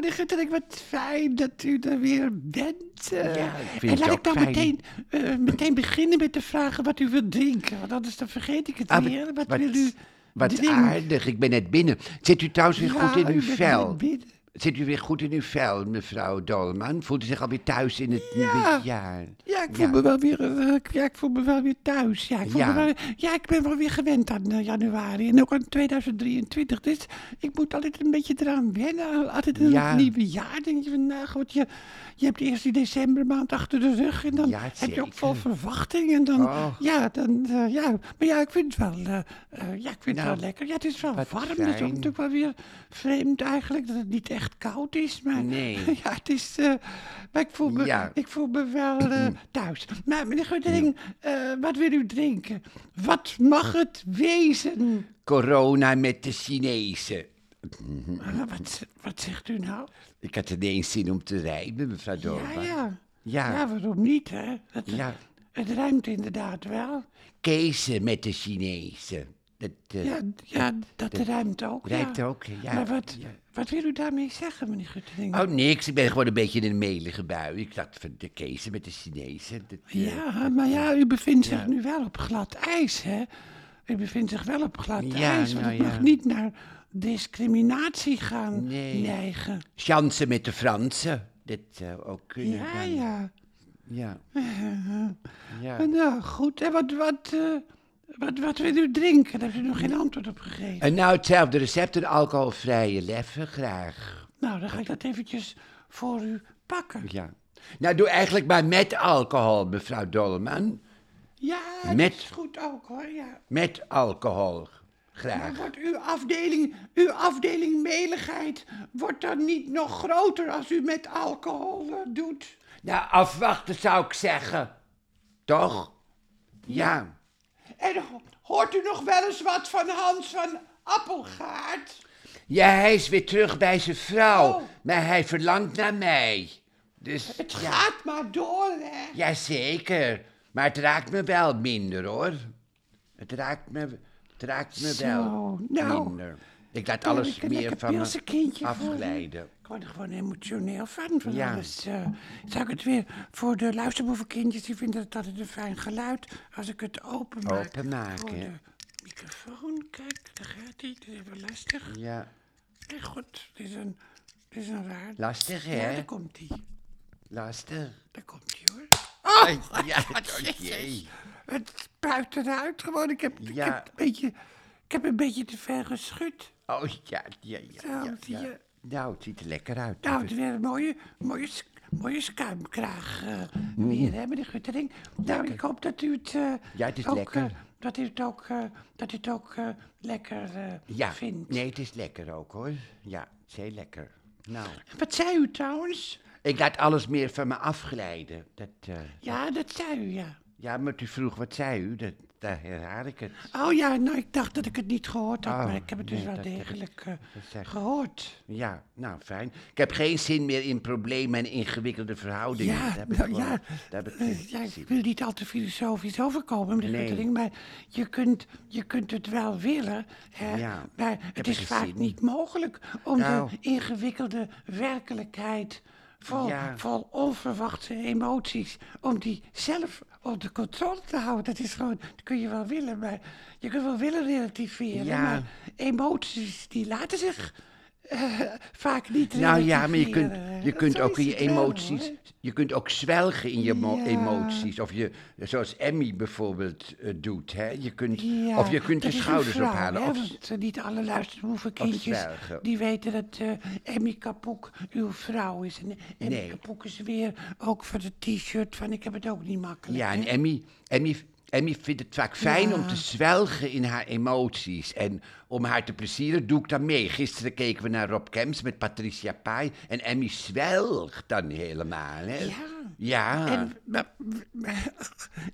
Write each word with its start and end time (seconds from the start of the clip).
meneer 0.00 0.12
Gutterik, 0.16 0.50
wat 0.50 0.82
fijn 0.88 1.34
dat 1.34 1.62
u 1.64 1.78
er 1.78 2.00
weer 2.00 2.28
bent. 2.32 3.12
eh. 3.12 3.34
Ja, 3.36 3.52
ik 3.80 3.90
en 3.90 3.98
laat 3.98 4.12
ik 4.12 4.24
dan 4.24 4.32
fijn. 4.32 4.46
meteen, 4.46 4.80
eh, 5.08 5.36
meteen 5.36 5.74
beginnen 5.74 6.18
met 6.18 6.32
de 6.32 6.42
vragen 6.42 6.84
wat 6.84 7.00
u 7.00 7.08
wilt 7.08 7.30
drinken. 7.32 7.78
Want 7.80 7.92
anders 7.92 8.16
dan 8.16 8.28
vergeet 8.28 8.68
ik 8.68 8.76
het 8.76 8.88
Ah, 8.88 9.04
weer. 9.04 9.24
Wat, 9.34 9.46
wat- 9.46 9.58
wil 9.58 9.74
u 9.74 9.90
Wat 10.32 10.56
drinken? 10.56 10.76
aardig, 10.76 11.26
ik 11.26 11.38
ben 11.38 11.50
net 11.50 11.70
binnen. 11.70 11.98
Zit 12.20 12.42
u 12.42 12.50
trouwens 12.50 12.80
weer 12.80 12.92
Ja, 12.94 13.06
goed 13.08 13.28
in 13.28 13.34
uw 13.34 13.40
vel? 13.40 13.96
Zit 14.52 14.78
u 14.78 14.84
weer 14.84 14.98
goed 14.98 15.22
in 15.22 15.32
uw 15.32 15.42
vel, 15.42 15.84
mevrouw 15.84 16.44
Dolman? 16.44 17.02
Voelt 17.02 17.22
u 17.22 17.26
zich 17.26 17.42
alweer 17.42 17.62
thuis 17.62 18.00
in 18.00 18.12
het 18.12 18.22
nieuwe 18.34 18.80
jaar? 18.82 19.30
Ja, 19.44 19.62
ik 19.62 19.68
voel 19.72 19.86
Ja. 19.86 19.90
me 19.92 20.02
wel 20.02 20.18
weer, 20.18 20.40
eh, 20.40 20.74
ja, 20.92 21.04
ik 21.04 21.16
voel 21.16 21.30
me 21.30 21.42
wel 21.42 21.62
weer 21.62 21.74
thuis. 21.82 22.28
Ja, 22.28 22.40
ik, 22.40 22.50
voel 22.50 22.60
Ja. 22.60 22.66
Me 22.66 22.74
wel, 22.74 22.92
ja, 23.16 23.34
ik 23.34 23.46
ben 23.46 23.62
wel 23.62 23.76
weer 23.76 23.90
gewend 23.90 24.30
aan 24.30 24.50
eh, 24.50 24.64
januari 24.64 25.28
en 25.28 25.40
ook 25.40 25.52
aan 25.52 25.64
2023. 25.68 26.80
Dus 26.80 26.98
ik 27.38 27.50
moet 27.58 27.74
altijd 27.74 28.04
een 28.04 28.10
beetje 28.10 28.34
eraan 28.38 28.72
wennen. 28.72 29.30
Altijd 29.32 29.58
in 29.58 29.70
Ja. 29.70 29.88
het 29.88 29.96
nieuwe 29.98 30.26
jaar 30.26 30.58
denk 30.64 30.84
je 30.84 30.90
van, 30.90 31.06
nou 31.06 31.26
goed, 31.26 31.52
je, 31.52 31.66
je 32.16 32.26
hebt 32.26 32.40
eerst 32.40 32.62
die 32.62 32.72
decembermaand 32.72 33.52
achter 33.52 33.80
de 33.80 33.94
rug 33.94 34.24
en 34.24 34.34
dan 34.34 34.52
heb 34.52 34.90
je 34.94 35.02
ook 35.02 35.12
vol 35.14 35.34
verwachting. 35.34 36.12
En 36.12 36.24
dan, 36.24 36.42
Oh. 36.42 36.66
ja, 36.78 37.08
dan, 37.12 37.46
eh, 37.50 37.72
ja, 37.72 37.90
maar 37.90 38.28
ja, 38.28 38.40
ik 38.40 38.50
vind 38.50 38.76
het 38.76 38.90
wel, 38.90 38.98
ja, 39.78 39.90
ik 39.90 39.96
vind 40.00 40.04
het 40.04 40.14
Nou, 40.16 40.28
wel 40.28 40.36
lekker. 40.36 40.66
Ja, 40.66 40.74
het 40.74 40.84
is 40.84 41.00
wel 41.00 41.14
warm, 41.14 41.48
dat 41.48 41.58
is 41.58 41.74
ook 41.82 41.88
natuurlijk 41.88 42.16
wel 42.16 42.28
weer 42.30 42.52
vreemd 42.90 43.40
eigenlijk, 43.40 43.86
dat 43.86 43.96
het 43.96 44.08
niet 44.08 44.28
echt 44.28 44.37
koud 44.58 44.94
is. 44.94 45.22
Maar 45.22 45.42
Nee. 45.44 45.74
ja, 46.04 46.12
het 46.14 46.28
is, 46.28 46.58
eh, 46.58 46.74
maar 47.32 47.42
ik 47.42 47.48
voel 47.52 47.68
me, 47.70 47.84
Ja. 47.84 48.10
ik 48.14 48.28
voel 48.28 48.46
me 48.46 48.64
wel 48.64 48.98
eh, 48.98 49.26
thuis. 49.50 49.86
Maar 50.04 50.26
meneer 50.26 50.44
Guttering, 50.44 50.96
eh, 51.20 51.52
wat 51.60 51.76
wil 51.76 51.92
u 51.92 52.06
drinken? 52.06 52.62
Wat 53.04 53.34
mag 53.38 53.72
het 53.72 54.04
wezen? 54.06 55.06
Corona 55.24 55.94
met 55.94 56.22
de 56.22 56.32
Chinezen. 56.32 57.24
Ah, 58.20 58.38
wat, 58.48 58.86
wat 59.02 59.20
zegt 59.20 59.48
u 59.48 59.58
nou? 59.58 59.88
Ik 60.20 60.34
had 60.34 60.50
ineens 60.50 60.90
zin 60.90 61.10
om 61.10 61.24
te 61.24 61.38
rijden, 61.40 61.88
mevrouw 61.88 62.14
Ja, 62.14 62.20
Dolman. 62.20 62.64
ja. 62.64 62.98
Ja. 63.22 63.52
Ja, 63.52 63.68
waarom 63.68 64.02
niet, 64.02 64.30
hè? 64.30 64.54
Het, 64.70 64.90
Ja. 64.90 65.14
het 65.52 65.70
ruimt 65.70 66.06
inderdaad 66.06 66.64
wel. 66.64 67.04
Kezen 67.40 68.04
met 68.04 68.22
de 68.22 68.32
Chinezen. 68.32 69.26
Dat 69.58 69.70
eh, 69.88 70.04
Ja, 70.04 70.20
ja 70.44 70.72
dat 70.96 71.14
ruimt 71.16 71.62
ook. 71.64 71.88
ja. 71.88 72.12
ook, 72.22 72.44
ja. 72.62 72.72
Maar 72.74 72.86
wat, 72.86 73.16
ja. 73.18 73.28
wat 73.52 73.70
wil 73.70 73.84
u 73.84 73.92
daarmee 73.92 74.30
zeggen, 74.32 74.70
meneer 74.70 74.86
Guttering? 74.86 75.36
Oh, 75.36 75.48
niks. 75.48 75.88
Ik 75.88 75.94
ben 75.94 76.08
gewoon 76.08 76.26
een 76.26 76.34
beetje 76.34 76.60
in 76.60 76.70
een 76.70 76.78
melige 76.78 77.24
bui. 77.24 77.56
Ik 77.60 77.74
dacht 77.74 77.98
van 78.00 78.14
de 78.18 78.28
kezen 78.28 78.72
met 78.72 78.84
de 78.84 78.90
Chinezen. 78.90 79.64
Dat, 79.68 79.78
eh, 79.86 80.06
Ja, 80.14 80.48
maar 80.48 80.68
ja, 80.68 80.94
u 80.94 81.06
bevindt 81.06 81.46
zich 81.46 81.66
nu 81.66 81.82
wel 81.82 82.04
op 82.04 82.16
glad 82.18 82.54
ijs, 82.54 83.02
hè? 83.02 83.22
U 83.86 83.96
bevindt 83.96 84.30
zich 84.30 84.42
wel 84.42 84.62
op 84.62 84.78
glad 84.78 85.12
ijs, 85.14 85.52
want 85.52 85.64
nou 85.64 85.76
het 85.76 85.86
mag 85.86 86.00
niet 86.00 86.24
naar 86.24 86.52
discriminatie 86.90 88.16
gaan 88.16 88.64
Nee. 88.66 89.02
neigen. 89.02 89.60
Chansen 89.74 90.28
met 90.28 90.44
de 90.44 90.52
Fransen. 90.52 91.28
Dat 91.42 91.58
zou 91.70 92.02
ook 92.02 92.20
kunnen. 92.26 92.58
Ja, 92.58 92.72
dan. 92.72 92.94
ja. 92.94 93.30
Ja. 93.90 94.20
ja. 95.62 95.84
Nou, 95.86 96.20
goed. 96.22 96.60
En 96.60 96.72
wat, 96.72 96.92
wat, 96.92 97.32
eh, 97.32 97.56
wat, 98.16 98.38
wat 98.38 98.58
wil 98.58 98.76
u 98.76 98.90
drinken? 98.90 99.38
Daar 99.38 99.50
heeft 99.50 99.64
u 99.64 99.68
nog 99.68 99.78
geen 99.78 99.94
antwoord 99.98 100.26
op 100.26 100.38
gegeven. 100.38 100.80
En 100.80 100.94
nou 100.94 101.16
hetzelfde 101.16 101.58
recept, 101.58 101.96
een 101.96 102.06
alcoholvrije 102.06 103.02
leffe, 103.02 103.46
graag. 103.46 104.26
Nou, 104.40 104.60
dan 104.60 104.68
ga 104.70 104.78
ik 104.78 104.86
dat 104.86 105.02
eventjes 105.04 105.56
voor 105.88 106.20
u 106.22 106.42
pakken. 106.66 107.02
Ja. 107.06 107.30
Nou, 107.78 107.94
doe 107.94 108.08
eigenlijk 108.08 108.46
maar 108.46 108.64
met 108.64 108.96
alcohol, 108.96 109.66
mevrouw 109.66 110.08
Dolman. 110.08 110.80
Ja, 111.34 111.60
dat 111.82 111.94
Met- 111.94 112.14
is 112.14 112.30
goed 112.30 112.58
ook, 112.60 112.86
hoor, 112.86 113.06
ja. 113.08 113.40
Met 113.48 113.88
alcohol, 113.88 114.58
Maar 114.60 114.70
graag. 115.12 115.56
wordt 115.56 115.76
uw 115.76 115.96
afdeling, 115.98 116.74
uw 116.94 117.12
afdeling 117.12 117.82
meligheid, 117.82 118.64
wordt 118.90 119.20
dan 119.20 119.44
niet 119.44 119.68
nog 119.68 119.98
groter 119.98 120.50
als 120.50 120.70
u 120.70 120.80
met 120.80 121.08
alcohol 121.08 121.88
eh, 121.90 121.96
doet? 122.14 122.56
Nou, 122.82 123.06
afwachten 123.10 123.74
zou 123.74 124.04
ik 124.04 124.12
zeggen. 124.12 124.74
Toch? 125.44 125.92
Ja. 126.66 127.17
En 127.78 127.96
ho- 127.96 128.22
hoort 128.42 128.74
u 128.74 128.82
nog 128.82 129.00
wel 129.00 129.26
eens 129.26 129.42
wat 129.42 129.68
van 129.68 129.88
Hans 129.88 130.26
van 130.26 130.58
Appelgaard? 130.82 132.06
Ja, 132.46 132.68
hij 132.68 132.94
is 132.94 133.08
weer 133.08 133.26
terug 133.26 133.58
bij 133.58 133.78
zijn 133.78 133.96
vrouw. 133.96 134.48
Oh. 134.48 134.62
Maar 134.82 135.06
hij 135.06 135.24
verlangt 135.24 135.76
naar 135.76 135.94
mij. 135.94 136.50
Dus, 136.94 137.36
Het 137.36 137.52
ja. 137.52 137.58
gaat 137.70 138.04
maar 138.04 138.30
door, 138.30 138.70
hè? 138.80 139.06
Jazeker. 139.14 140.24
Maar 140.50 140.64
het 140.64 140.78
raakt 140.78 141.10
me 141.10 141.22
wel 141.22 141.54
minder, 141.54 142.04
hoor. 142.04 142.32
Het 143.16 143.32
raakt 143.32 143.70
me, 143.70 143.80
het 144.32 144.42
raakt 144.42 144.80
me 144.80 144.92
Zo, 144.94 145.04
wel 145.06 145.58
nou, 145.68 146.08
minder. 146.08 146.38
Ik 146.72 146.86
laat 146.86 147.04
alles 147.04 147.36
ik 147.36 147.48
meer 147.48 147.72
van 147.78 147.94
me 147.96 148.04
voor 148.06 148.66
afglijden. 148.66 149.42
Ik 149.60 149.66
word 149.66 149.82
er 149.82 149.88
gewoon 149.88 150.10
emotioneel 150.10 150.86
van. 150.86 151.20
van 151.20 151.32
Ja. 151.32 151.52
alles. 151.52 151.86
eh. 151.86 152.06
zou 152.46 152.62
ik 152.64 152.70
het 152.70 152.82
weer 152.82 153.04
voor 153.30 153.56
de 153.56 153.74
luisterboevenkindjes, 153.74 154.62
die 154.62 154.76
vinden 154.76 155.00
het 155.00 155.16
altijd 155.16 155.38
een 155.38 155.46
fijn 155.46 155.76
geluid. 155.76 156.26
Als 156.56 156.68
ik 156.68 156.80
het 156.80 157.02
openmaak 157.02 157.66
Openmaken, 157.66 158.26
de 158.38 158.50
microfoon. 159.04 159.86
Kijk, 159.90 160.30
daar 160.32 160.46
gaat 160.46 160.74
hij. 160.80 160.90
Het 160.90 161.06
is 161.08 161.14
even 161.18 161.40
lastig. 161.40 161.90
Ja, 161.96 162.32
Nee, 162.88 163.02
goed, 163.02 163.48
het 163.52 163.66
is 163.66 163.74
een, 163.74 163.98
het 164.48 164.58
is 164.62 164.68
een 164.68 164.86
raar. 164.88 165.12
lastig, 165.16 165.64
Ja, 165.64 165.70
hè? 165.70 165.94
daar 165.94 166.04
komt 166.04 166.38
hij. 166.38 166.60
Lastig. 167.28 167.90
Daar 168.10 168.22
komt 168.24 168.54
hij 168.56 168.62
hoor. 168.74 168.86
Oh, 169.22 169.86
ja, 169.86 170.04
oh 170.12 170.58
jee. 170.58 171.08
Het 171.46 171.72
spuit 171.76 172.36
eruit 172.36 172.82
gewoon. 172.82 173.10
Ik 173.10 173.20
heb, 173.20 173.40
ik, 173.40 173.54
Ja. 173.54 173.64
heb 173.64 173.86
een 173.86 173.92
beetje, 174.04 174.26
ik 174.84 174.92
heb 174.92 175.04
een 175.04 175.16
beetje 175.16 175.44
te 175.44 175.58
ver 175.58 175.84
geschud. 175.86 176.52
Oh, 176.70 176.84
ja, 177.04 177.22
ja, 177.40 177.58
ja. 177.58 177.80
Zo, 177.80 177.88
ja, 177.88 178.40
je. 178.40 178.58
Nou, 178.80 179.14
het 179.14 179.22
ziet 179.22 179.40
er 179.40 179.46
lekker 179.46 179.76
uit. 179.78 180.00
Nou, 180.02 180.20
het 180.22 180.30
is 180.30 180.36
weer 180.36 180.52
een 180.54 180.60
mooie, 180.60 180.96
mooie, 181.18 181.48
mooie 181.90 182.20
schuimkraag 182.20 183.22
eh 183.24 183.42
weer, 183.76 184.12
hè, 184.12 184.26
meneer 184.26 184.44
Guttering. 184.46 184.90
Nou, 185.16 185.46
ik 185.52 185.60
hoop 185.60 185.82
dat 185.82 186.02
u 186.02 186.12
het, 186.12 186.34
eh, 186.34 186.52
Ja, 186.76 186.86
het 186.86 186.98
is 186.98 187.06
ook, 187.06 187.14
lekker. 187.16 187.44
eh, 187.44 187.50
dat 187.78 187.96
u 187.96 188.02
het 188.04 188.20
ook, 188.22 188.44
eh, 188.48 188.62
dat 188.96 189.12
u 189.12 189.16
het 189.16 189.28
ook 189.30 189.54
eh, 189.56 189.68
lekker 190.00 190.54
eh, 190.54 190.72
ja, 190.84 191.12
vindt. 191.12 191.48
nee, 191.50 191.66
het 191.68 191.78
is 191.78 191.92
lekker 191.94 192.32
ook, 192.32 192.52
hoor. 192.52 192.72
Ja, 193.00 193.20
het 193.20 193.48
is 193.50 193.56
heel 193.56 193.70
lekker. 193.70 194.10
Nou, 194.48 194.68
Wat 194.98 195.14
zei 195.14 195.36
u 195.36 195.50
trouwens? 195.50 196.20
ik 196.42 196.58
laat 196.58 196.76
alles 196.76 197.06
meer 197.06 197.30
van 197.30 197.48
me 197.48 197.56
afglijden. 197.56 198.46
Dat, 198.54 198.68
eh, 198.80 198.94
Ja, 199.20 199.50
dat 199.50 199.70
zei 199.72 199.98
u, 200.04 200.08
ja. 200.12 200.38
ja, 200.56 200.76
maar 200.76 200.94
u 201.02 201.06
vroeg, 201.06 201.34
wat 201.34 201.54
zei 201.54 201.80
u? 201.82 201.96
Dat, 201.96 202.12
daar 202.38 202.58
herhaal 202.62 203.06
ik 203.06 203.18
het. 203.18 203.32
Oh 203.56 203.72
ja, 203.72 203.96
nou, 203.96 204.16
ik 204.16 204.32
dacht 204.32 204.54
dat 204.54 204.66
ik 204.66 204.76
het 204.76 204.86
niet 204.86 205.08
gehoord 205.08 205.44
had, 205.44 205.54
Oh, 205.58 205.64
maar 205.64 205.74
ik 205.74 205.88
heb 205.88 205.98
het 205.98 206.06
dus 206.06 206.16
nee, 206.16 206.26
wel 206.26 206.34
dat 206.36 206.44
heb 206.44 206.52
ik 206.54 206.58
degelijk 206.66 207.02
eh, 207.06 207.12
gezegd. 207.42 207.68
gehoord. 207.70 208.42
Ja, 208.46 208.82
nou, 208.94 209.18
fijn. 209.24 209.52
Ik 209.70 209.78
heb 209.78 209.90
geen 209.92 210.18
zin 210.18 210.44
meer 210.44 210.62
in 210.64 210.80
problemen 210.80 211.38
en 211.44 211.50
ingewikkelde 211.50 212.16
verhoudingen. 212.16 212.74
Ja, 212.74 212.80
Daar 212.88 212.96
heb 212.98 213.10
ik 213.12 213.18
nou 213.18 213.28
gewoon- 213.34 213.46
ja, 213.46 213.60
Daar 213.90 214.02
heb 214.04 214.08
ik 214.12 214.18
eh, 214.20 214.48
ja, 214.48 214.66
zin 214.66 214.82
ik 214.82 214.88
wil 214.88 215.00
niet 215.00 215.22
al 215.22 215.32
te 215.32 215.46
filosofisch 215.46 216.20
overkomen, 216.20 216.76
meneer 216.76 217.14
Nee. 217.14 217.26
Maar 217.30 217.50
je 217.88 218.06
kunt, 218.06 218.46
je 218.66 218.82
kunt 218.82 219.10
het 219.10 219.26
wel 219.28 219.58
willen, 219.58 220.06
hè, 220.30 220.56
Ja, 220.56 220.86
maar 220.96 221.10
heb 221.10 221.36
het 221.36 221.46
er 221.46 221.52
is 221.52 221.56
geen 221.58 221.66
vaak 221.66 221.84
zin 221.86 221.94
in. 221.94 222.00
niet 222.00 222.20
mogelijk 222.20 222.78
om 223.04 223.18
Nou. 223.18 223.50
de 223.50 223.56
ingewikkelde 223.60 224.48
werkelijkheid 224.64 225.82
vol, 226.18 226.48
Ja. 226.48 226.74
vol 226.78 227.08
onverwachte 227.10 227.94
emoties, 227.94 228.76
om 229.00 229.18
die 229.18 229.42
zelf 229.52 230.02
onder 230.22 230.52
controle 230.52 231.00
te 231.06 231.16
houden. 231.16 231.44
Dat 231.44 231.58
is 231.58 231.74
gewoon, 231.74 231.98
dat 232.00 232.22
kun 232.22 232.40
je 232.40 232.48
wel 232.48 232.66
willen, 232.66 232.98
maar 232.98 233.20
je 233.58 233.68
kunt 233.68 233.82
wel 233.82 233.96
willen 233.96 234.24
relativeren, 234.26 235.04
Ja. 235.04 235.22
maar 235.22 235.42
emoties 235.76 236.68
die 236.68 236.86
laten 236.86 237.18
zich 237.18 237.54
vaak 238.72 239.10
niet 239.10 239.34
Nou 239.34 239.60
ja, 239.60 239.86
maar 239.86 239.98
je 239.98 240.08
kunt, 240.08 240.32
je 240.64 240.72
kunt 240.72 241.00
ook 241.00 241.18
in 241.18 241.24
je 241.24 241.30
wel, 241.36 241.48
emoties, 241.48 242.12
je 242.40 242.52
kunt 242.52 242.72
ook 242.72 242.88
zwelgen 242.88 243.50
in 243.50 243.60
je 243.62 243.74
Ja. 243.80 244.04
emoties. 244.04 244.80
Of 244.80 244.92
je, 244.92 245.10
zoals 245.36 245.76
Emmy 245.76 246.14
bijvoorbeeld 246.16 246.94
eh, 247.00 247.12
doet, 247.16 247.52
hè. 247.52 247.68
Je 247.78 247.90
kunt, 247.90 248.20
Ja, 248.20 248.58
of 248.58 248.70
je 248.70 248.80
kunt 248.80 249.02
je 249.02 249.10
schouders 249.10 249.56
vrouw, 249.56 249.68
ophalen. 249.68 250.02
Hè, 250.02 250.08
Of, 250.10 250.16
want 250.16 250.50
eh, 250.50 250.58
niet 250.58 250.80
alle 250.80 251.04
luisterboevenkindjes 251.04 252.18
zwijgen. 252.18 252.58
die 252.62 252.78
weten 252.78 253.12
dat 253.12 253.38
eh 253.40 253.94
Emmy 253.94 254.14
Kapoek 254.14 254.70
uw 254.90 255.12
vrouw 255.12 255.62
is. 255.62 255.78
En 255.78 255.98
Emmy 256.18 256.34
Nee. 256.34 256.48
Kapoek 256.48 256.84
is 256.84 256.98
weer 257.00 257.54
ook 257.58 257.84
voor 257.84 257.98
de 258.00 258.12
t-shirt 258.18 258.76
van 258.76 258.92
ik 258.92 259.04
heb 259.04 259.12
het 259.12 259.28
ook 259.28 259.44
niet 259.44 259.60
makkelijk. 259.60 259.98
ja, 259.98 260.12
en. 260.12 260.26
Emmy, 260.26 260.62
Emmy, 260.86 261.16
Emmy 261.48 261.76
vindt 261.80 262.00
het 262.02 262.14
vaak 262.14 262.36
fijn 262.36 262.74
om 262.74 262.86
te 262.86 262.96
zwelgen 262.96 263.70
in 263.70 263.84
haar 263.84 264.04
emoties. 264.04 264.92
En 264.92 265.22
om 265.46 265.64
haar 265.64 265.84
te 265.84 265.92
plezieren 265.92 266.46
doe 266.46 266.58
ik 266.58 266.68
dan 266.68 266.84
mee. 266.84 267.08
Gisteren 267.08 267.54
keken 267.54 267.82
we 267.82 267.88
naar 267.88 268.08
Rob 268.08 268.26
Kemps 268.30 268.62
met 268.62 268.78
Patricia 268.78 269.32
Pai. 269.42 269.70
En 269.88 270.00
Emmy 270.04 270.28
zwelgt 270.28 271.24
dan 271.26 271.50
helemaal, 271.50 272.24
hè. 272.26 272.38
Ja. 272.38 272.52
Ja. 272.96 273.46
En, 273.46 273.76
maar- 273.84 274.12
maar- 274.52 274.92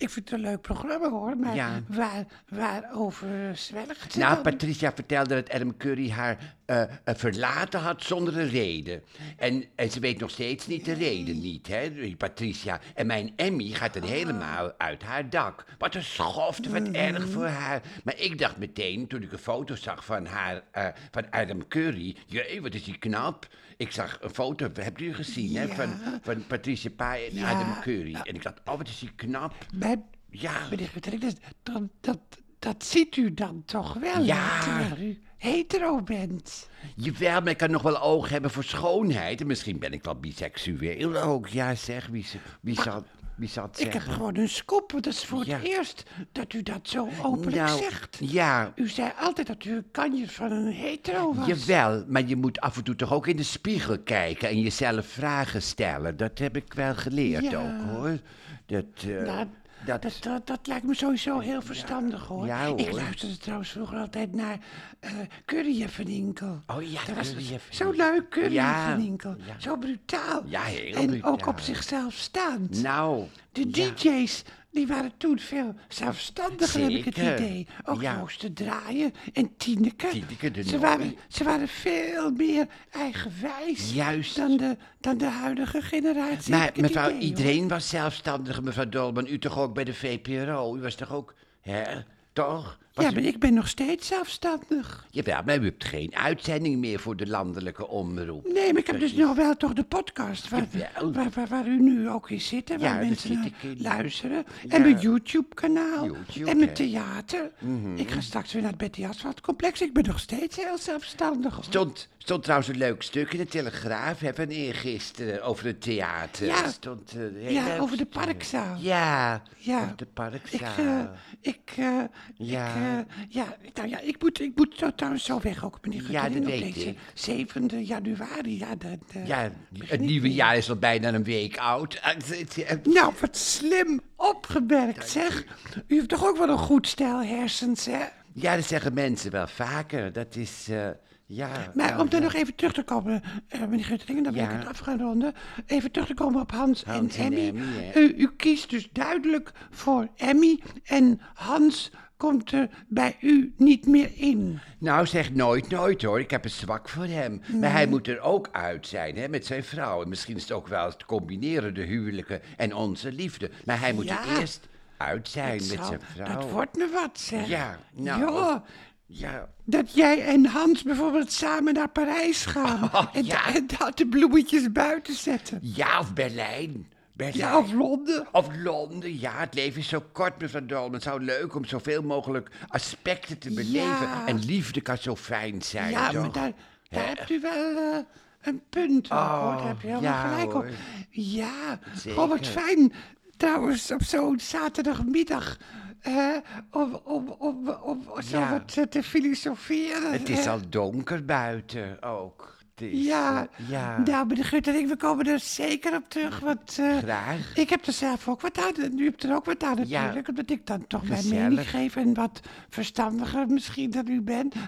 ik 0.05 0.11
vind 0.11 0.31
het 0.31 0.39
een 0.39 0.45
leuk 0.45 0.61
programma 0.61 1.11
hoor, 1.11 1.37
maar 1.37 1.55
Ja. 1.55 1.83
waar, 1.87 2.25
waarover 2.49 3.57
zwelgt 3.57 4.13
ze 4.13 4.19
Nou, 4.19 4.35
dan? 4.35 4.43
Patricia 4.43 4.93
vertelde 4.95 5.35
dat 5.35 5.51
Adam 5.51 5.77
Curry 5.77 6.11
haar 6.11 6.39
eh, 6.65 6.83
eh, 6.83 6.89
verlaten 7.05 7.81
had 7.81 8.03
zonder 8.03 8.39
een 8.39 8.49
reden. 8.49 9.03
En, 9.37 9.65
en 9.75 9.91
ze 9.91 10.01
weet 10.01 10.19
nog 10.21 10.31
steeds 10.31 10.67
niet 10.67 10.85
de 10.85 10.93
reden 10.93 11.39
niet, 11.41 11.67
hè, 11.67 12.15
Patricia. 12.19 12.81
En 12.95 13.07
mijn 13.07 13.33
Emmy 13.37 13.69
gaat 13.69 13.95
dan 13.95 14.03
helemaal 14.03 14.73
uit 14.79 15.03
haar 15.03 15.31
dak. 15.31 15.65
Wat 15.79 15.95
een 15.95 16.03
schofte, 16.03 16.71
wat 16.71 16.89
erg 16.89 17.29
voor 17.29 17.47
haar. 17.47 17.83
Maar 18.05 18.19
ik 18.21 18.39
dacht 18.39 18.57
meteen, 18.57 19.07
toen 19.07 19.23
ik 19.23 19.33
een 19.33 19.39
foto 19.39 19.75
zag 19.75 20.05
van 20.05 20.27
haar, 20.27 20.63
eh, 20.71 20.87
van 21.11 21.31
Adam 21.31 21.69
Curry... 21.69 22.17
Jee, 22.27 22.63
wat 22.63 22.75
is 22.75 22.85
die 22.85 22.99
knap. 22.99 23.47
Ik 23.77 23.93
zag 23.93 24.19
een 24.21 24.31
foto, 24.31 24.71
hebt 24.75 25.01
u 25.01 25.15
gezien, 25.15 25.57
hè, 25.57 25.69
van, 25.69 25.91
van 26.23 26.47
Patricia 26.47 26.91
Pai 26.97 27.27
en 27.27 27.35
Ja. 27.35 27.51
Adam 27.51 27.81
Curry. 27.81 28.15
En 28.15 28.35
ik 28.35 28.43
dacht, 28.43 28.61
oh, 28.65 28.77
wat 28.77 28.89
is 28.89 28.99
die 28.99 29.13
knap. 29.17 29.55
Bij, 29.75 29.94
Ja. 30.41 30.53
meneer 30.71 30.89
Guttering, 30.89 31.23
dat, 31.23 31.37
dat, 31.63 31.83
dat, 32.01 32.19
dat 32.59 32.85
ziet 32.85 33.17
u 33.17 33.35
dan 33.35 33.63
toch 33.65 33.93
wel, 33.95 34.23
Ja. 34.23 34.61
terwijl 34.61 35.09
u 35.11 35.23
hetero 35.37 36.03
bent. 36.03 36.69
Jawel, 36.97 37.41
maar 37.41 37.51
ik 37.51 37.57
kan 37.57 37.71
nog 37.71 37.83
wel 37.83 38.03
oog 38.03 38.29
hebben 38.29 38.51
voor 38.51 38.65
schoonheid. 38.65 39.41
En 39.41 39.47
misschien 39.47 39.79
ben 39.79 39.93
ik 39.93 40.05
wel 40.05 40.15
biseksueel 40.15 41.17
ook. 41.17 41.49
Ja, 41.49 41.75
zeg, 41.75 42.07
wie, 42.07 42.25
z- 42.25 42.35
wie, 42.61 42.83
zal, 42.83 43.05
wie 43.37 43.49
zal 43.49 43.65
het 43.65 43.81
Ik 43.81 43.93
heb 43.93 44.03
gewoon 44.03 44.37
een 44.37 44.49
scoop, 44.49 44.93
want 44.93 45.05
dat 45.05 45.13
is 45.13 45.25
voor 45.25 45.47
Ja. 45.47 45.57
het 45.57 45.67
eerst 45.67 46.03
dat 46.33 46.53
u 46.53 46.63
dat 46.63 46.89
zo 46.89 47.09
openlijk 47.23 47.57
nou, 47.67 47.83
zegt. 47.83 48.17
ja, 48.21 48.73
U 48.75 48.89
zei 48.89 49.13
altijd 49.19 49.47
dat 49.47 49.65
u 49.65 49.71
een 49.77 49.91
kanje 49.91 50.29
van 50.31 50.53
een 50.53 50.73
hetero 50.73 51.35
was. 51.35 51.47
jawel, 51.47 52.05
maar 52.09 52.27
je 52.27 52.37
moet 52.37 52.61
af 52.61 52.77
en 52.77 52.85
toe 52.85 52.97
toch 52.97 53.13
ook 53.13 53.27
in 53.27 53.37
de 53.37 53.43
spiegel 53.43 53.99
kijken 53.99 54.49
en 54.49 54.61
jezelf 54.61 55.07
vragen 55.07 55.63
stellen. 55.63 56.17
Dat 56.17 56.39
heb 56.39 56.57
ik 56.57 56.73
wel 56.75 56.95
geleerd 56.95 57.51
Ja. 57.51 57.59
ook, 57.61 57.91
hoor. 57.97 58.19
Dat, 58.67 58.85
eh, 59.09 59.23
Nou, 59.23 59.47
dat, 59.87 60.03
Dat, 60.03 60.19
dat, 60.21 60.47
dat 60.47 60.67
lijkt 60.67 60.85
me 60.87 60.95
sowieso 60.95 61.39
heel 61.39 61.63
verstandig 61.63 62.27
hoor. 62.27 62.47
Ja, 62.47 62.67
hoor. 62.67 62.79
Ik 62.79 62.93
luisterde 62.93 63.37
trouwens 63.39 63.71
vroeger 63.71 63.99
altijd 63.99 64.33
naar 64.35 64.59
eh 65.01 65.11
Curry 65.45 65.89
van 65.89 66.05
Inkel. 66.07 66.61
Oh 66.67 66.83
ja, 66.83 67.01
dat 67.07 67.17
was 67.17 67.35
Curry 67.35 67.61
zo- 67.71 67.91
leuk, 67.91 68.47
Ja, 68.51 68.91
van 68.95 69.05
Inkel. 69.05 69.35
ja. 69.47 69.55
Zo 69.61 69.77
brutaal. 69.77 70.43
Ja, 70.47 70.63
heel 70.63 70.95
En 70.95 71.07
brutaal. 71.07 71.33
ook 71.33 71.47
op 71.47 71.61
zichzelf 71.61 72.15
staand. 72.15 72.83
nou, 72.83 73.25
De. 73.53 73.71
DJ's, 73.71 74.43
die 74.75 74.87
waren 74.87 75.13
toen 75.17 75.39
veel 75.39 75.75
zelfstandiger, 75.89 76.81
heb 76.81 76.91
ik 76.91 77.05
het 77.05 77.17
idee. 77.17 77.67
Ook 77.85 78.01
Ja. 78.01 78.27
De 78.39 78.53
Draaien 78.53 79.15
en 79.33 79.57
Tineke. 79.57 80.09
Tineke 80.09 80.51
de 80.51 80.63
ze, 80.63 80.79
waren, 80.79 81.17
ze 81.29 81.45
waren 81.45 81.69
veel 81.69 82.31
meer 82.31 82.67
eigenwijs 82.91 83.93
Juist. 83.93 84.37
dan 84.37 84.57
de, 84.57 84.77
dan 85.01 85.19
de 85.19 85.27
huidige 85.27 85.83
generatie. 85.83 86.51
Maar 86.51 86.73
mevrouw, 86.77 87.05
idee, 87.05 87.19
hoor. 87.19 87.23
iedereen 87.23 87.69
was 87.69 87.89
zelfstandig, 87.89 88.63
mevrouw 88.63 88.89
Dolman. 88.89 89.27
U 89.27 89.39
toch 89.39 89.59
ook 89.59 89.75
bij 89.75 89.85
de 89.85 89.95
VPRO? 89.95 90.77
U 90.77 90.81
was 90.81 90.95
toch 90.95 91.13
ook, 91.13 91.35
hè? 91.61 91.85
Toch? 92.33 92.79
Ja, 93.03 93.11
maar 93.11 93.23
ik 93.23 93.39
ben 93.39 93.55
nog 93.55 93.69
steeds 93.69 94.07
zelfstandig. 94.07 95.07
Jawel, 95.11 95.43
maar 95.47 95.59
u 95.59 95.65
hebt 95.65 95.85
geen 95.85 96.15
uitzending 96.17 96.79
meer 96.79 96.99
voor 97.01 97.17
de 97.17 97.27
landelijke 97.27 97.89
omroep. 97.89 98.47
Nee, 98.53 98.73
maar 98.73 98.81
ik 98.81 98.87
heb 98.87 99.01
dus 99.01 99.13
nog 99.13 99.37
wel 99.37 99.57
toch 99.57 99.73
de 99.73 99.83
podcast 99.85 100.49
waar, 100.49 100.67
waar, 101.13 101.31
waar, 101.35 101.47
waar 101.49 101.67
u 101.67 101.81
nu 101.81 102.09
ook 102.11 102.31
in 102.31 102.41
zit 102.41 102.71
en 102.71 102.81
waar 102.81 103.03
Ja, 103.03 103.07
mensen 103.09 103.43
ik 103.45 103.79
luisteren. 103.81 104.45
Ja. 104.63 104.71
En 104.75 104.81
mijn 104.81 104.99
YouTube-kanaal. 104.99 106.05
YouTube, 106.05 106.51
en 106.51 106.57
mijn 106.57 106.69
hè. 106.69 106.75
theater. 106.75 107.51
Mhm. 107.59 107.97
Ik 107.97 108.11
ga 108.11 108.21
straks 108.21 108.53
weer 108.53 108.63
naar 108.63 108.71
het 108.71 108.81
Betty 108.81 109.05
Asphalt 109.07 109.41
complex. 109.41 109.81
Ik 109.81 109.93
ben 109.93 110.05
nog 110.05 110.19
steeds 110.21 110.57
heel 110.57 110.79
zelfstandig. 110.79 111.55
hoor. 111.55 111.65
Stond, 111.65 112.09
stond 112.19 112.43
trouwens 112.43 112.69
een 112.71 112.77
leuk 112.79 113.03
stuk 113.03 113.33
in 113.33 113.39
de 113.39 113.47
Telegraaf 113.47 114.21
hè, 114.21 114.35
van 114.35 114.47
eergisteren 114.49 115.43
over 115.43 115.67
het 115.67 115.81
theater. 115.83 116.47
Ja. 116.47 116.69
Stond, 116.71 117.13
eh, 117.41 117.51
Ja, 117.53 117.79
over 117.79 117.97
de 117.97 118.07
parkzaal. 118.07 118.77
Ja, 118.81 119.43
Ja. 119.57 119.83
over 119.83 119.97
de 119.97 120.05
Ik, 120.05 120.13
parkzaal. 120.15 120.77
eh, 120.79 121.05
ik, 121.41 121.73
eh, 121.77 121.99
Ja. 122.37 122.69
ik, 122.69 122.83
ja, 123.29 123.57
nou 123.75 123.89
ja, 123.89 124.01
ik 124.01 124.23
moet, 124.23 124.41
ik 124.41 124.53
moet 124.55 124.85
trouwens 124.97 125.25
zo 125.25 125.41
weg 125.43 125.65
ook, 125.65 125.79
meneer 125.83 126.11
Ja, 126.11 126.29
dat 126.29 126.45
weet 126.45 126.75
deze 126.75 126.89
ik. 126.89 126.99
7 127.15 127.85
januari. 127.85 128.59
Ja, 128.59 128.75
dat, 128.77 128.99
eh, 129.13 129.27
ja, 129.27 129.51
het 129.79 130.01
nieuwe 130.01 130.33
jaar 130.33 130.57
is 130.57 130.71
al 130.71 130.77
bijna 130.77 131.13
een 131.15 131.25
week 131.25 131.57
oud. 131.59 131.99
Het- 132.03 132.87
Nou, 132.87 133.13
wat 133.21 133.37
slim 133.37 134.01
opgemerkt, 134.17 135.11
zeg. 135.11 135.45
U 135.87 135.95
heeft 135.95 136.09
toch 136.09 136.27
ook 136.27 136.37
wel 136.37 136.49
een 136.49 136.59
goed 136.59 136.89
stel 136.89 137.23
hersens, 137.23 137.87
hè? 137.87 138.05
Ja, 138.33 138.57
dat 138.57 138.65
zeggen 138.65 138.95
mensen 138.95 139.31
wel 139.31 139.47
vaker. 139.47 140.13
Dat 140.13 140.37
is, 140.37 140.67
eh, 140.71 140.89
ja... 141.27 141.49
Maar 141.49 141.89
nou, 141.89 142.01
om 142.01 142.09
daar 142.09 142.21
ja. 142.21 142.27
nog 142.27 142.35
even 142.35 142.55
terug 142.55 142.73
te 142.73 142.83
komen, 142.83 143.23
eh, 143.49 143.61
meneer 143.61 143.85
Gutteringen, 143.85 144.23
dan 144.23 144.33
ben 144.33 144.43
Ja. 144.43 144.51
ik 144.51 144.59
het 144.59 144.67
af 144.69 144.79
gaan 144.79 144.99
ronden. 145.01 145.33
Even 145.67 145.91
terug 145.91 146.07
te 146.09 146.15
komen 146.15 146.41
op 146.41 146.51
Hans, 146.53 146.85
Hans 146.85 147.17
en 147.17 147.25
en 147.25 147.33
Emmy. 147.33 147.47
Emmy, 147.49 147.93
u, 147.95 148.15
u 148.17 148.31
kiest 148.37 148.71
dus 148.71 148.89
duidelijk 148.93 149.53
voor 149.71 150.09
Emmy 150.17 150.61
en 150.85 151.21
Hans 151.35 151.91
komt 152.25 152.53
er 152.53 152.69
bij 152.89 153.17
u 153.21 153.53
niet 153.57 153.87
meer 153.87 154.11
in. 154.15 154.61
Nou, 154.79 155.07
zeg 155.07 155.33
nooit 155.33 155.69
nooit 155.69 156.03
hoor. 156.03 156.21
Ik 156.21 156.31
heb 156.31 156.45
een 156.45 156.51
zwak 156.51 156.89
voor 156.89 157.05
hem. 157.07 157.41
Maar 157.61 157.73
hij 157.73 157.87
moet 157.87 158.09
er 158.09 158.21
ook 158.21 158.49
uit 158.53 158.87
zijn, 158.87 159.17
hè, 159.17 159.29
met 159.29 159.47
zijn 159.47 159.65
vrouw. 159.65 160.03
En 160.03 160.09
misschien 160.09 160.37
is 160.37 160.43
het 160.43 160.53
ook 160.53 160.69
wel 160.69 160.97
te 160.97 161.05
combineren, 161.07 161.75
de 161.75 161.83
huwelijken 161.83 162.41
en 162.57 162.75
onze 162.75 163.13
liefde. 163.13 163.51
Maar 163.65 163.81
hij 163.81 163.93
moet 163.93 164.05
Ja. 164.05 164.23
er 164.29 164.41
eerst 164.41 164.69
uit 164.97 165.29
zijn 165.29 165.59
Dat 165.59 165.69
met 165.69 165.77
zal- 165.77 165.87
zijn 165.87 166.01
vrouw. 166.15 166.35
Dat 166.41 166.51
wordt 166.51 166.77
me 166.77 166.89
wat, 166.93 167.19
zeg. 167.21 167.49
Ja, 167.49 167.79
nou... 167.93 168.21
Ja, 168.21 168.63
Ja, 169.07 169.49
dat 169.65 169.95
jij 169.95 170.25
en 170.27 170.47
Hans 170.47 170.83
bijvoorbeeld 170.83 171.33
samen 171.33 171.75
naar 171.75 171.89
Parijs 171.89 172.47
gaan. 172.47 172.83
Oh, 172.95 173.07
en, 173.13 173.25
ja. 173.25 173.55
en 173.55 173.67
dat 173.79 173.97
de 173.97 174.07
bloemetjes 174.07 174.73
buiten 174.73 175.15
zetten. 175.15 175.59
ja, 175.63 175.99
of 175.99 176.13
Berlijn. 176.15 176.93
Ja, 177.17 177.59
of 177.59 177.73
Londen. 177.73 178.27
Of 178.33 178.49
Londen, 178.63 179.19
ja, 179.21 179.33
het 179.39 179.55
leven 179.55 179.81
is 179.81 179.89
zo 179.89 180.03
kort, 180.13 180.41
mevrouw 180.41 180.67
Dolman. 180.67 180.93
Het 180.93 181.03
zou 181.03 181.25
leuk 181.25 181.55
om 181.55 181.65
zoveel 181.65 182.03
mogelijk 182.03 182.51
aspecten 182.69 183.39
te 183.39 183.51
beleven. 183.55 184.07
Ja. 184.09 184.27
En 184.27 184.39
liefde 184.39 184.81
kan 184.81 184.99
zo 184.99 185.17
fijn 185.17 185.63
zijn, 185.63 185.91
Ja, 185.91 186.09
toch? 186.11 186.21
maar 186.21 186.33
daar, 186.33 186.53
daar 186.89 187.07
hebt 187.07 187.31
u 187.31 187.41
wel 187.41 187.77
eh, 187.77 187.99
een 188.43 188.63
punt 188.71 189.09
hoor. 189.09 189.19
Daar 189.19 189.67
heb 189.67 189.81
je 189.81 189.87
helemaal 189.87 190.13
ja, 190.13 190.29
gelijk 190.29 190.55
op. 190.55 190.67
Ja, 191.11 191.79
oh, 192.17 192.29
wat 192.29 192.47
fijn. 192.47 192.93
Trouwens, 193.37 193.91
op 193.93 194.03
zo'n 194.03 194.41
zaterdagmiddag... 194.41 195.57
eh, 196.01 196.37
om, 196.71 196.95
om, 197.05 197.29
om, 197.29 197.69
om 197.69 198.03
zo 198.23 198.39
Ja. 198.39 198.51
wat 198.51 198.91
te 198.91 199.03
filosoferen. 199.03 200.13
Het 200.13 200.29
is 200.29 200.47
al 200.47 200.61
donker 200.69 201.25
buiten 201.25 202.03
ook. 202.03 202.57
Is, 202.81 203.05
Ja, 203.07 203.49
eh, 203.59 203.69
ja. 203.69 203.99
nou, 204.05 204.27
meneer 204.27 204.45
Guttering, 204.45 204.89
we 204.89 204.97
komen 204.97 205.27
er 205.27 205.39
zeker 205.41 205.95
op 205.95 206.09
terug, 206.09 206.39
want... 206.41 206.79
eh, 206.81 206.97
Graag. 206.99 207.57
Ik 207.57 207.71
heb 207.71 207.87
er 207.87 207.93
zelf 207.93 208.29
ook 208.29 208.41
wat 208.41 208.59
aan. 208.59 208.99
U 208.99 209.05
hebt 209.05 209.23
er 209.23 209.35
ook 209.35 209.45
wat 209.45 209.63
aan 209.63 209.79
Ja. 209.87 210.01
natuurlijk. 210.01 210.29
Omdat 210.29 210.51
ik 210.51 210.67
dan 210.67 210.87
toch 210.87 211.09
mijn 211.09 211.29
mening 211.29 211.69
geef. 211.71 211.97
En 211.97 212.15
wat 212.15 212.41
verstandiger 212.69 213.47
misschien 213.49 213.91
dan 213.91 214.09
u 214.09 214.21
bent. 214.21 214.55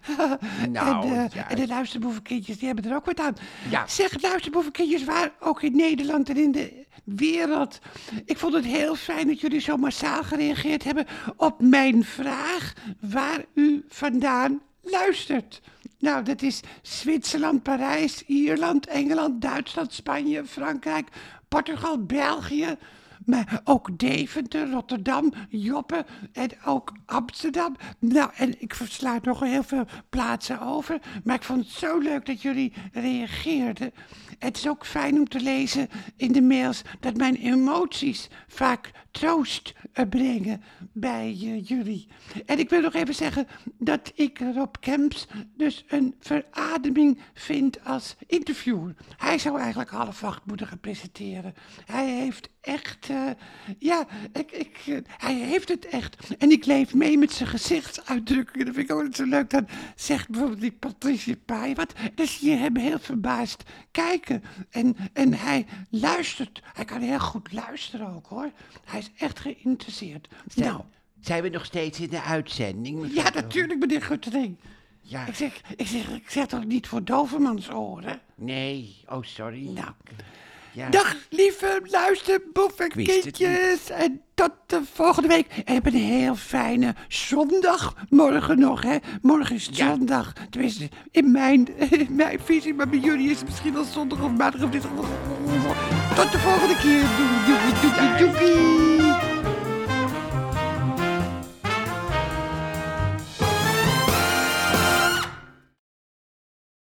Nou, 0.70 1.06
en, 1.06 1.16
eh, 1.24 1.28
ja. 1.34 1.48
en 1.50 1.56
de 1.56 1.66
luisterboevenkindjes, 1.66 2.58
die 2.58 2.66
hebben 2.66 2.90
er 2.90 2.96
ook 2.96 3.04
wat 3.04 3.20
aan. 3.20 3.34
Ja. 3.70 3.86
Zeg, 3.86 4.22
luisterboevenkindjes, 4.22 5.04
waar 5.04 5.30
ook 5.40 5.62
in 5.62 5.76
Nederland 5.76 6.28
en 6.28 6.36
in 6.36 6.52
de 6.52 6.84
wereld. 7.04 7.78
Ik 8.24 8.38
vond 8.38 8.54
het 8.54 8.64
heel 8.64 8.94
fijn 8.94 9.26
dat 9.26 9.40
jullie 9.40 9.60
zo 9.60 9.76
massaal 9.76 10.22
gereageerd 10.22 10.84
hebben 10.84 11.06
op 11.36 11.60
mijn 11.60 12.04
vraag 12.04 12.72
waar 13.00 13.44
u 13.54 13.84
vandaan 13.88 14.60
luistert. 14.82 15.60
Nou, 16.06 16.22
dat 16.22 16.42
is 16.42 16.60
Zwitserland, 16.82 17.62
Parijs, 17.62 18.22
Ierland, 18.26 18.86
Engeland, 18.86 19.40
Duitsland, 19.40 19.92
Spanje, 19.92 20.44
Frankrijk, 20.44 21.08
Portugal, 21.48 22.04
België. 22.04 22.76
Maar 23.26 23.60
ook 23.64 23.98
Deventer, 23.98 24.70
Rotterdam, 24.70 25.32
Joppe 25.48 26.06
en 26.32 26.50
ook 26.64 26.92
Amsterdam. 27.06 27.76
Nou, 27.98 28.30
en 28.36 28.60
ik 28.60 28.74
versla 28.74 29.18
nog 29.22 29.40
heel 29.40 29.62
veel 29.62 29.84
plaatsen 30.10 30.60
over. 30.60 31.00
Maar 31.24 31.34
ik 31.34 31.42
vond 31.42 31.64
het 31.64 31.74
zo 31.74 31.98
leuk 31.98 32.26
dat 32.26 32.42
jullie 32.42 32.72
reageerden. 32.92 33.92
Het 34.38 34.56
is 34.56 34.68
ook 34.68 34.86
fijn 34.86 35.14
om 35.14 35.28
te 35.28 35.40
lezen 35.40 35.88
in 36.16 36.32
de 36.32 36.42
mails 36.42 36.82
dat 37.00 37.16
mijn 37.16 37.36
emoties 37.36 38.28
vaak 38.48 38.90
troost 39.10 39.74
eh, 39.92 40.08
brengen 40.08 40.62
bij 40.92 41.26
eh, 41.26 41.66
jullie. 41.66 42.08
En 42.46 42.58
ik 42.58 42.70
wil 42.70 42.80
nog 42.80 42.94
even 42.94 43.14
zeggen 43.14 43.46
dat 43.78 44.12
ik 44.14 44.38
Rob 44.54 44.74
Kemps 44.80 45.26
dus 45.56 45.84
een 45.88 46.14
verademing 46.20 47.18
vind 47.34 47.84
als 47.84 48.16
interviewer. 48.26 48.94
Hij 49.16 49.38
zou 49.38 49.58
eigenlijk 49.58 49.90
half 49.90 50.24
acht 50.24 50.44
moeten 50.44 50.66
gaan 50.66 50.80
presenteren. 50.80 51.54
Hij 51.84 52.06
heeft 52.06 52.48
echt, 52.60 53.08
eh, 53.16 53.30
ja, 53.78 54.06
ik, 54.32 54.52
ik, 54.52 54.82
eh, 54.86 54.96
hij 55.16 55.34
heeft 55.34 55.68
het 55.68 55.86
echt. 55.86 56.36
En 56.38 56.50
ik 56.50 56.66
leef 56.66 56.94
mee 56.94 57.18
met 57.18 57.32
zijn 57.32 57.48
gezichtsuitdrukkingen. 57.48 58.66
Dat 58.66 58.74
vind 58.74 58.86
ik 58.90 58.94
ook 58.94 58.98
altijd 59.02 59.16
zo 59.16 59.24
leuk. 59.24 59.50
Dan 59.50 59.66
zegt 59.94 60.28
bijvoorbeeld 60.28 60.60
die 60.60 60.72
Patricia 60.72 61.34
Pai 61.44 61.74
wat. 61.74 61.92
Zie 62.16 62.50
je 62.50 62.56
hem 62.56 62.76
heel 62.76 62.98
verbaasd 62.98 63.62
kijken. 63.90 64.42
En, 64.70 64.96
en 65.12 65.34
hij 65.34 65.66
luistert. 65.90 66.62
Hij 66.72 66.84
kan 66.84 67.00
heel 67.00 67.20
goed 67.20 67.52
luisteren 67.52 68.14
ook 68.14 68.26
hoor. 68.26 68.50
Hij 68.84 68.98
is 68.98 69.10
echt 69.16 69.38
geïnteresseerd. 69.38 70.28
Zijn, 70.46 70.68
Nou, 70.68 70.80
zijn 71.20 71.42
we 71.42 71.48
nog 71.48 71.64
steeds 71.64 72.00
in 72.00 72.08
de 72.10 72.22
uitzending? 72.22 73.14
ja 73.14 73.30
natuurlijk 73.34 73.78
meneer 73.78 74.02
Guttering. 74.02 74.56
Ja. 75.00 75.26
Ik 75.26 75.34
zeg, 75.34 75.60
ik, 75.76 75.86
zeg, 75.86 76.08
ik 76.10 76.30
zeg 76.30 76.46
toch 76.46 76.64
niet 76.64 76.86
voor 76.86 77.04
dovermans 77.04 77.70
oren? 77.70 78.20
Nee, 78.34 78.96
oh 79.08 79.22
sorry. 79.22 79.68
Nou, 79.68 79.90
Ja. 80.76 80.88
Dag, 80.90 81.16
lieve 81.30 81.80
luisterboefenkindjes. 81.84 83.90
En 83.90 84.20
tot 84.34 84.50
de 84.66 84.80
volgende 84.94 85.28
week. 85.28 85.46
Heb 85.64 85.86
een 85.86 85.94
heel 85.94 86.34
fijne 86.34 86.94
zondag. 87.08 87.94
Morgen 88.08 88.58
nog, 88.58 88.82
hè. 88.82 88.96
Morgen 89.22 89.54
is 89.54 89.66
het 89.66 89.76
Ja. 89.76 89.86
zondag. 89.94 90.32
Tenminste, 90.50 90.88
in 91.10 91.30
mijn, 91.30 91.68
in 91.90 92.14
mijn 92.14 92.38
visie. 92.44 92.74
Maar 92.74 92.88
bij 92.88 92.98
jullie 92.98 93.30
is 93.30 93.36
het 93.38 93.46
misschien 93.46 93.72
wel 93.72 93.84
zondag 93.84 94.22
of 94.22 94.30
maandag 94.30 94.62
of 94.62 94.70
dinsdag. 94.70 94.92
Tot 96.14 96.32
de 96.32 96.38
volgende 96.38 96.76
keer. 96.76 97.02
Doei, 97.16 97.28
doei, 97.46 97.72
doei, 97.80 97.92
doei, 98.32 98.96
doei. 98.96 99.05